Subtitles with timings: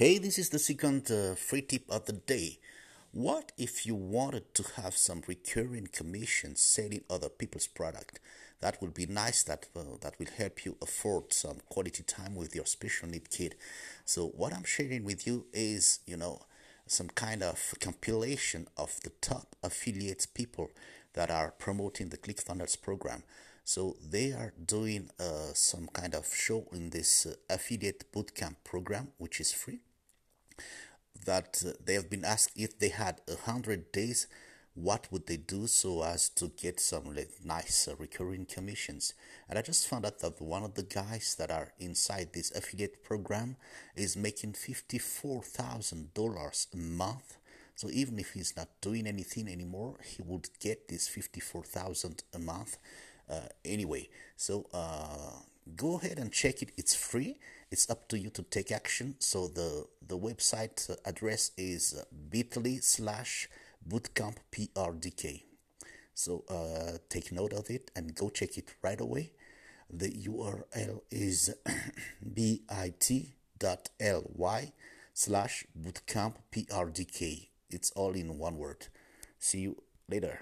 [0.00, 2.58] Hey, this is the second uh, free tip of the day.
[3.12, 8.18] What if you wanted to have some recurring commissions selling other people's product?
[8.60, 9.42] That would be nice.
[9.42, 13.56] That uh, that will help you afford some quality time with your special need kid.
[14.06, 16.46] So what I'm sharing with you is, you know,
[16.86, 20.70] some kind of compilation of the top affiliates people
[21.12, 23.22] that are promoting the ClickFunnels program.
[23.64, 29.08] So they are doing uh, some kind of show in this uh, affiliate bootcamp program,
[29.18, 29.80] which is free.
[31.26, 34.26] That uh, they have been asked if they had a hundred days,
[34.74, 39.14] what would they do so as to get some nice uh, recurring commissions?
[39.48, 43.02] And I just found out that one of the guys that are inside this affiliate
[43.04, 43.56] program
[43.96, 47.36] is making fifty-four thousand dollars a month.
[47.74, 52.38] So even if he's not doing anything anymore, he would get this fifty-four thousand a
[52.38, 52.78] month
[53.28, 54.08] uh, anyway.
[54.36, 55.40] So uh,
[55.76, 56.72] go ahead and check it.
[56.76, 57.38] It's free.
[57.70, 59.14] It's up to you to take action.
[59.18, 63.48] So the the website address is bit.ly slash
[63.88, 65.42] bootcamp prdk.
[66.14, 69.32] So uh, take note of it and go check it right away.
[69.88, 71.54] The URL is
[72.34, 73.82] bit.ly
[75.14, 77.48] slash bootcamp prdk.
[77.70, 78.86] It's all in one word.
[79.38, 80.40] See you later.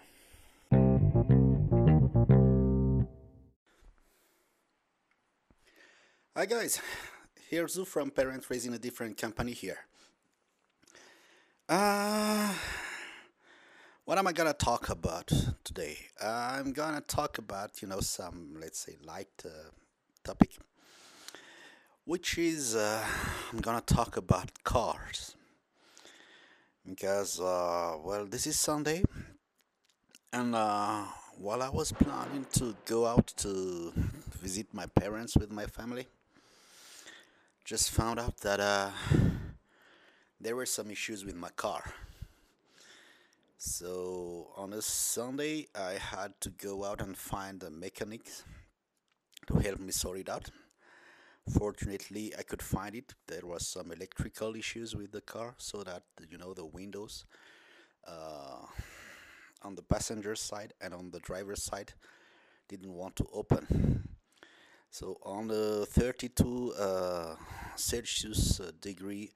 [6.38, 6.80] Hi guys,
[7.50, 9.78] here's Zu from Parent Raising a Different Company here.
[11.68, 12.54] Uh,
[14.04, 15.32] what am I gonna talk about
[15.64, 15.98] today?
[16.22, 19.70] I'm gonna talk about, you know, some, let's say, light uh,
[20.22, 20.50] topic,
[22.04, 23.04] which is, uh,
[23.52, 25.34] I'm gonna talk about cars.
[26.86, 29.02] Because, uh, well, this is Sunday,
[30.32, 31.02] and uh,
[31.36, 33.92] while I was planning to go out to
[34.40, 36.06] visit my parents with my family,
[37.68, 38.88] just found out that uh,
[40.40, 41.84] there were some issues with my car.
[43.58, 48.22] So on a Sunday, I had to go out and find a mechanic
[49.48, 50.48] to help me sort it out.
[51.58, 53.12] Fortunately, I could find it.
[53.26, 57.26] There was some electrical issues with the car, so that you know the windows
[58.06, 58.64] uh,
[59.60, 61.92] on the passenger side and on the driver's side
[62.66, 64.07] didn't want to open.
[64.90, 67.36] So on the 32 uh,
[67.76, 69.30] Celsius uh, degree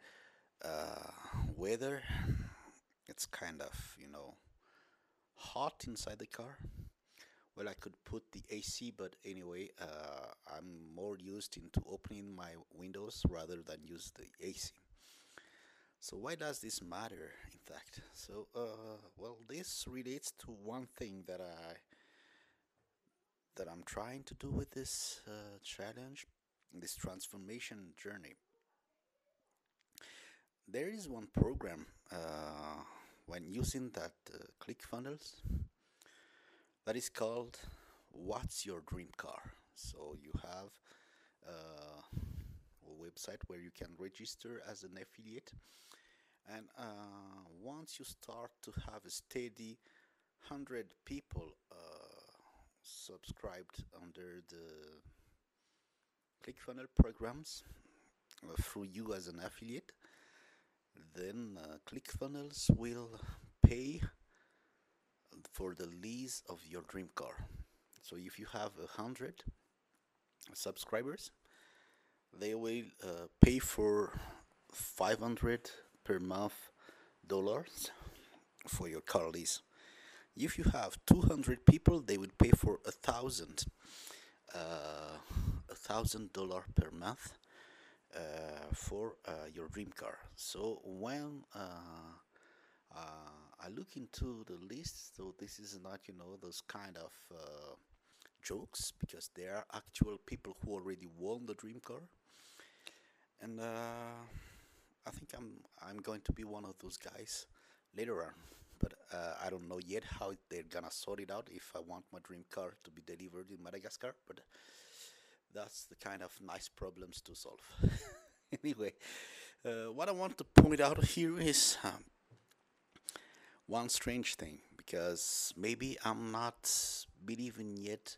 [0.64, 1.10] uh,
[1.56, 2.02] weather,
[3.06, 4.34] it's kind of you know
[5.36, 6.56] hot inside the car.
[7.54, 12.52] Well, I could put the AC, but anyway, uh, I'm more used into opening my
[12.74, 14.70] windows rather than use the AC.
[16.00, 17.30] So why does this matter?
[17.52, 21.74] In fact, so uh, well, this relates to one thing that I
[23.56, 26.26] that I'm trying to do with this uh, challenge,
[26.72, 28.34] this transformation journey.
[30.66, 32.82] There is one program uh,
[33.26, 35.34] when using that uh, ClickFunnels
[36.86, 37.58] that is called
[38.10, 39.52] What's Your Dream Car?
[39.74, 40.70] So you have
[41.46, 45.52] uh, a website where you can register as an affiliate,
[46.48, 46.82] and uh,
[47.62, 49.78] once you start to have a steady
[50.48, 51.91] 100 people uh,
[52.82, 55.00] subscribed under the
[56.44, 57.62] ClickFunnels programs
[58.44, 59.93] uh, through you as an affiliate,
[61.15, 63.20] then uh, ClickFunnels will
[63.65, 64.00] pay
[65.53, 67.47] for the lease of your dream car.
[68.03, 69.43] So if you have a hundred
[70.54, 71.31] subscribers,
[72.38, 74.19] they will uh, pay for
[74.72, 75.70] 500
[76.04, 76.54] per month
[77.26, 77.91] dollars
[78.66, 79.60] for your car lease.
[80.37, 83.65] If you have 200 people, they will pay for a thousand,
[84.54, 85.19] uh,
[85.70, 87.34] a thousand dollar per month
[88.16, 88.20] uh,
[88.75, 90.19] for uh, your dream car.
[90.37, 91.59] So when uh,
[92.94, 92.98] uh,
[93.65, 97.75] I look into the list, so this is not you know those kind of uh,
[98.43, 102.02] jokes because there are actual people who already won the dream car,
[103.40, 107.46] and I think I'm I'm going to be one of those guys
[107.96, 108.32] later on
[108.82, 112.05] but uh, I don't know yet how they're gonna sort it out if I want
[112.12, 114.14] my dream car to be delivered in Madagascar.
[114.26, 114.40] But
[115.55, 117.61] that's the kind of nice problems to solve.
[118.64, 118.93] anyway,
[119.64, 122.05] uh, what I want to point out here is um,
[123.67, 126.70] one strange thing because maybe I'm not
[127.25, 128.17] believing yet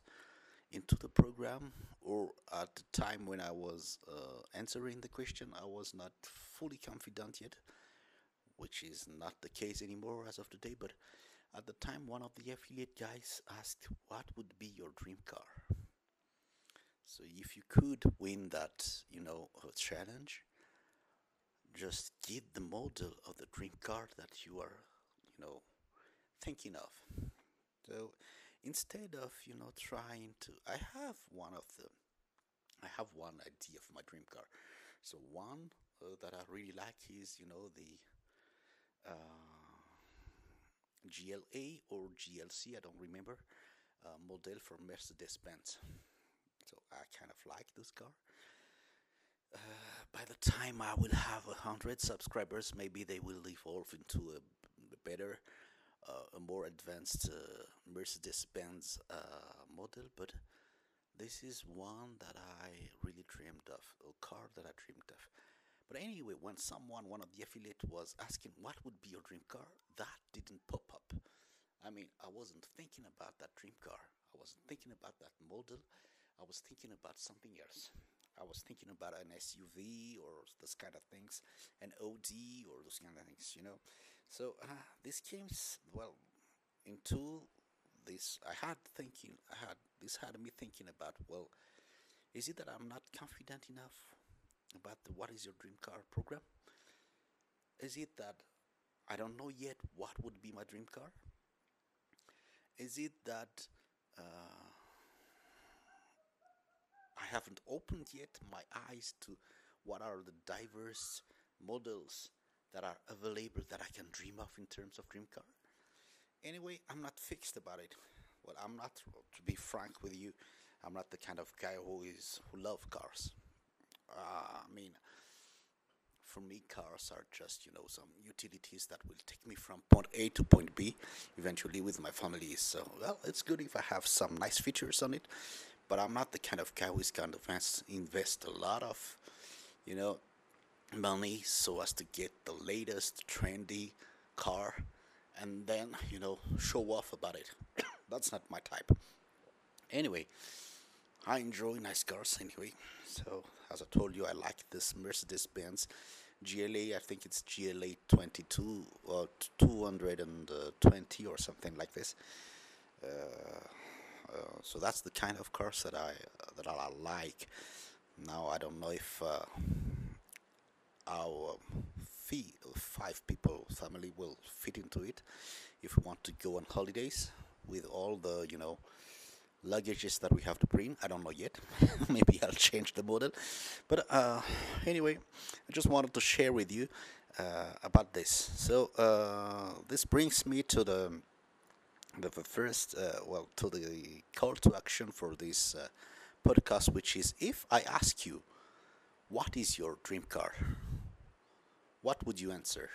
[0.72, 1.72] into the program
[2.02, 6.78] or at the time when I was uh, answering the question I was not fully
[6.78, 7.54] confident yet
[8.56, 10.74] which is not the case anymore as of today.
[10.78, 10.92] But
[11.56, 15.44] at the time, one of the affiliate guys asked, What would be your dream car?
[17.06, 20.42] So if you could win that, you know, challenge,
[21.74, 24.78] just get the model of the dream car that you are,
[25.26, 25.62] you know,
[26.42, 26.90] thinking of.
[27.86, 28.12] So
[28.64, 31.86] instead of, you know, trying to, I have one of the,
[32.82, 34.44] I have one idea of my dream car.
[35.02, 35.70] So one
[36.02, 37.98] uh, that I really like is, you know, the
[39.06, 39.44] uh,
[41.08, 43.36] GLA or GLC, I don't remember,
[44.04, 45.78] uh, model for Mercedes Benz.
[46.66, 48.08] So I kind of like this car.
[49.54, 49.58] Uh,
[50.12, 54.38] by the time I will have a hundred subscribers, maybe they will evolve into a,
[54.38, 55.38] a better,
[56.08, 59.14] uh, a more advanced uh, Mercedes-Benz uh,
[59.76, 60.04] model.
[60.16, 60.32] But
[61.18, 62.70] this is one that I
[63.04, 65.28] really dreamed of, a car that I dreamed of.
[65.88, 69.44] But anyway, when someone, one of the affiliate, was asking what would be your dream
[69.48, 71.12] car, that didn't pop up.
[71.84, 74.00] I mean, I wasn't thinking about that dream car.
[74.32, 75.84] I wasn't thinking about that model.
[76.40, 77.90] I was thinking about something else.
[78.40, 81.42] I was thinking about an SUV or those kind of things,
[81.80, 83.78] an Audi or those kind of things, you know.
[84.28, 85.46] So uh, this came
[85.92, 86.16] well
[86.84, 87.42] into
[88.04, 88.40] this.
[88.42, 89.38] I had thinking.
[89.52, 91.14] I had this had me thinking about.
[91.28, 91.48] Well,
[92.34, 94.13] is it that I'm not confident enough
[94.74, 96.40] about the What is Your Dream Car program?
[97.80, 98.36] Is it that
[99.08, 101.10] I don't know yet what would be my dream car?
[102.78, 103.66] Is it that
[104.18, 104.22] uh,
[107.18, 109.36] I haven't opened yet my eyes to
[109.84, 111.22] what are the diverse
[111.64, 112.30] models
[112.74, 115.44] that are available that I can dream of in terms of dream car.
[116.44, 117.94] Anyway, I'm not fixed about it.
[118.44, 120.32] Well, I'm not, to be frank with you,
[120.82, 123.30] I'm not the kind of guy who is who love cars.
[124.16, 124.90] Uh, I mean,
[126.24, 130.06] for me, cars are just you know some utilities that will take me from point
[130.14, 130.96] A to point B,
[131.38, 132.54] eventually with my family.
[132.56, 135.26] So well, it's good if I have some nice features on it,
[135.88, 137.38] but I'm not the kind of guy who's going to
[137.88, 139.16] invest a lot of,
[139.84, 140.18] you know,
[140.96, 143.92] money so as to get the latest trendy
[144.36, 144.74] car
[145.40, 147.50] and then, you know, show off about it.
[148.10, 148.96] That's not my type.
[149.90, 150.26] Anyway,
[151.26, 152.72] I enjoy nice cars anyway.
[153.06, 155.88] So, as I told you, I like this Mercedes Benz
[156.44, 156.94] GLA.
[156.94, 159.28] I think it's GLA 22 or
[159.58, 162.14] 220 or something like this.
[163.02, 163.06] Uh,
[164.34, 166.12] uh, so that's the kind of cars that I
[166.56, 167.48] that I like.
[168.26, 169.44] Now I don't know if uh,
[171.06, 171.56] our
[172.26, 175.22] fee five people family will fit into it.
[175.82, 177.30] If we want to go on holidays
[177.66, 178.78] with all the you know
[179.64, 181.58] luggages that we have to bring, I don't know yet.
[182.08, 183.30] Maybe I'll change the model.
[183.88, 184.40] But uh,
[184.86, 185.18] anyway,
[185.68, 186.88] I just wanted to share with you
[187.38, 188.50] uh, about this.
[188.56, 191.12] So uh, this brings me to the
[192.18, 195.88] the, the first, uh, well, to the call to action for this uh,
[196.46, 198.42] podcast, which is if I ask you,
[199.28, 200.52] what is your dream car?
[202.02, 202.90] What would you answer?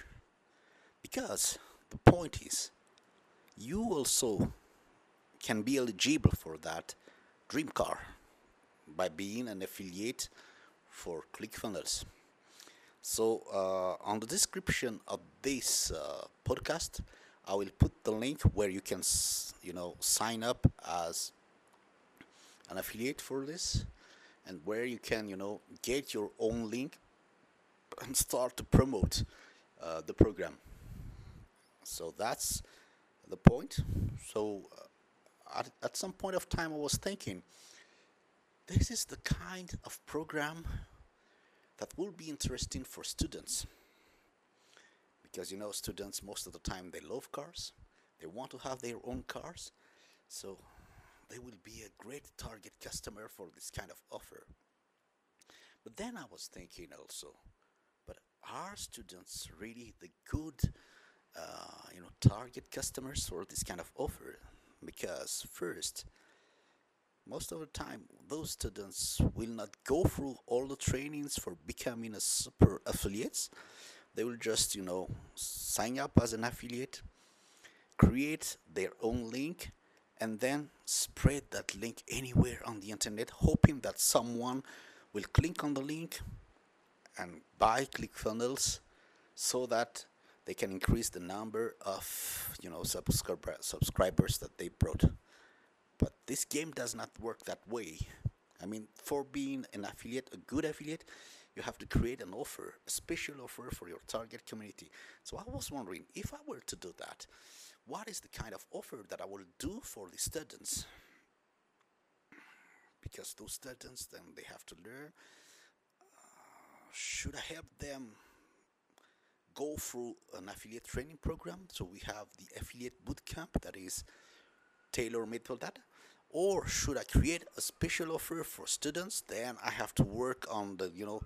[1.02, 1.58] Because
[1.90, 2.72] the point is,
[3.58, 4.54] you also
[5.42, 6.96] can be eligible for that
[7.48, 8.00] dream car
[8.88, 10.30] by being an affiliate
[10.90, 12.06] for ClickFunnels.
[13.02, 17.00] So, uh, on the description of this uh, podcast,
[17.48, 19.02] I will put the link where you can,
[19.64, 21.32] you know, sign up as
[22.70, 23.86] an affiliate for this,
[24.46, 26.98] and where you can, you know, get your own link
[28.04, 29.24] and start to promote
[29.82, 30.58] uh, the program.
[31.84, 32.62] So that's
[33.30, 33.80] the point.
[34.34, 34.84] So uh,
[35.58, 37.44] at, at some point of time, I was thinking,
[38.68, 40.66] this is the kind of program
[41.78, 43.66] that will be interesting for students.
[45.24, 47.74] Because you know students most of the time they love cars.
[48.20, 49.72] They want to have their own cars.
[50.28, 50.58] So
[51.30, 54.46] they will be a great target customer for this kind of offer.
[55.84, 57.34] But then i was thinking also
[58.06, 58.18] but
[58.52, 60.60] are students really the good
[61.38, 64.40] uh, you know target customers for this kind of offer
[64.84, 66.06] because first
[67.28, 72.16] most of the time those students will not go through all the trainings for becoming
[72.16, 73.50] a super affiliates.
[74.16, 77.02] They will just you know sign up as an affiliate
[77.98, 79.72] create their own link
[80.22, 84.64] and then spread that link anywhere on the internet hoping that someone
[85.14, 86.22] will click on the link
[87.18, 88.80] and buy clickfunnels
[89.36, 90.06] so that
[90.46, 95.04] they can increase the number of you know subscriber subscribers that they brought
[95.98, 97.98] but this game does not work that way
[98.62, 101.04] i mean for being an affiliate a good affiliate
[101.56, 104.90] you have to create an offer, a special offer for your target community.
[105.24, 107.26] So I was wondering if I were to do that,
[107.86, 110.86] what is the kind of offer that I will do for the students?
[113.02, 115.12] Because those students then they have to learn.
[116.02, 118.12] Uh, should I help them
[119.60, 121.60] go through an affiliate training program.
[121.72, 124.06] So we have the affiliate bootcamp that is
[124.94, 125.80] tailor made for that.
[126.30, 129.22] Or should I create a special offer for students?
[129.28, 131.22] Then I have to work on the you know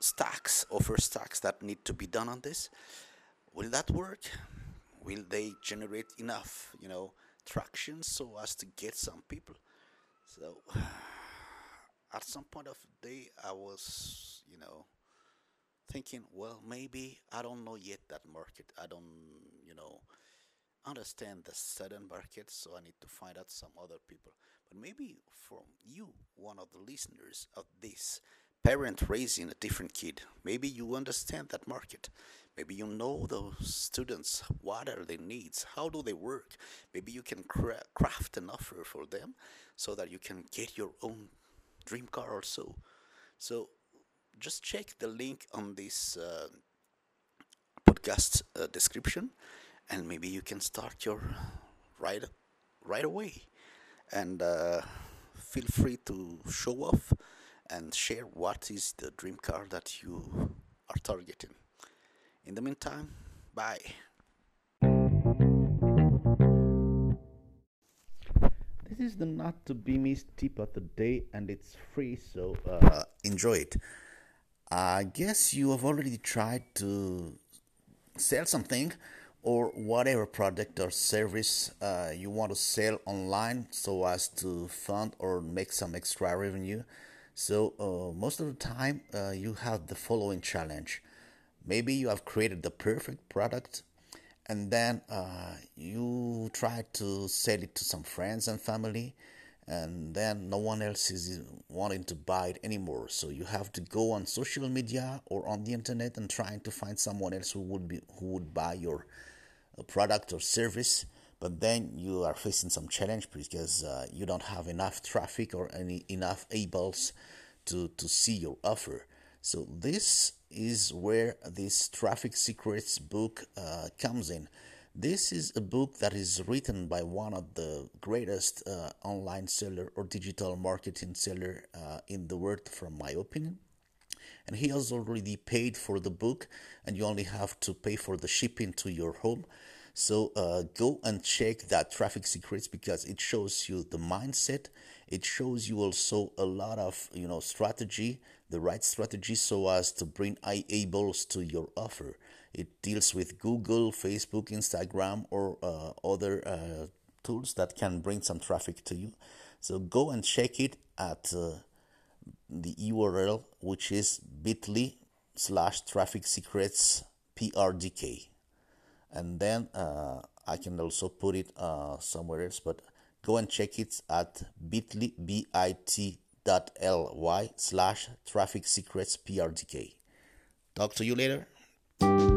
[0.00, 2.68] stacks, offer stacks that need to be done on this.
[3.54, 4.22] Will that work?
[5.02, 7.12] Will they generate enough, you know,
[7.46, 9.54] traction so as to get some people?
[10.26, 10.62] So
[12.12, 14.86] at some point of the day, I was, you know,
[15.90, 18.72] thinking, well, maybe I don't know yet that market.
[18.80, 19.04] I don't,
[19.66, 20.00] you know,
[20.86, 24.32] understand the southern market, so I need to find out some other people.
[24.68, 28.20] But maybe from you, one of the listeners of this,
[28.62, 32.08] parent raising a different kid, maybe you understand that market.
[32.56, 34.42] Maybe you know those students.
[34.60, 35.66] What are their needs?
[35.74, 36.56] How do they work?
[36.92, 39.34] Maybe you can cra- craft an offer for them
[39.76, 41.28] so that you can get your own
[41.84, 42.76] dream car also.
[43.38, 43.70] So
[44.38, 46.48] just check the link on this uh,
[47.88, 49.30] podcast uh, description
[49.90, 51.20] and maybe you can start your
[51.98, 52.24] right
[52.84, 53.42] right away.
[54.12, 54.82] And uh,
[55.36, 57.12] feel free to show off
[57.70, 60.54] and share what is the dream car that you
[60.88, 61.54] are targeting.
[62.44, 63.10] In the meantime
[63.54, 63.80] bye.
[68.88, 72.56] This is the not to be missed tip of the day and it's free so
[72.70, 73.76] uh, enjoy it
[74.70, 77.38] i guess you have already tried to
[78.16, 78.92] sell something
[79.42, 85.14] or whatever product or service uh, you want to sell online so as to fund
[85.18, 86.82] or make some extra revenue.
[87.34, 91.02] So, uh, most of the time, uh, you have the following challenge.
[91.66, 93.82] Maybe you have created the perfect product
[94.46, 99.14] and then uh, you try to sell it to some friends and family
[99.66, 103.08] and then no one else is wanting to buy it anymore.
[103.08, 106.70] So you have to go on social media or on the internet and trying to
[106.70, 109.06] find someone else who would be who would buy your
[109.86, 111.06] product or service.
[111.40, 115.70] But then you are facing some challenge because uh, you don't have enough traffic or
[115.74, 117.12] any enough eyeballs
[117.66, 119.06] to to see your offer.
[119.40, 124.48] So this is where this traffic secrets book uh, comes in
[124.94, 129.92] this is a book that is written by one of the greatest uh, online seller
[129.96, 133.58] or digital marketing seller uh, in the world from my opinion.
[134.46, 136.46] And he has already paid for the book
[136.86, 139.44] and you only have to pay for the shipping to your home.
[139.94, 144.66] So uh, go and check that traffic secrets because it shows you the mindset.
[145.08, 148.20] It shows you also a lot of you know strategy
[148.50, 152.16] the right strategy so as to bring eyeballs to your offer
[152.54, 156.86] it deals with google facebook instagram or uh, other uh,
[157.22, 159.12] tools that can bring some traffic to you
[159.60, 161.52] so go and check it at uh,
[162.50, 164.94] the URL, which is bit.ly
[165.34, 167.04] slash traffic secrets
[167.36, 168.28] PRDK.
[169.12, 172.82] And then uh, I can also put it uh, somewhere else, but
[173.24, 179.94] go and check it at bit.ly, B-I-T dot L-Y slash traffic secrets PRDK.
[180.74, 181.46] Talk to you later.
[182.00, 182.34] うん。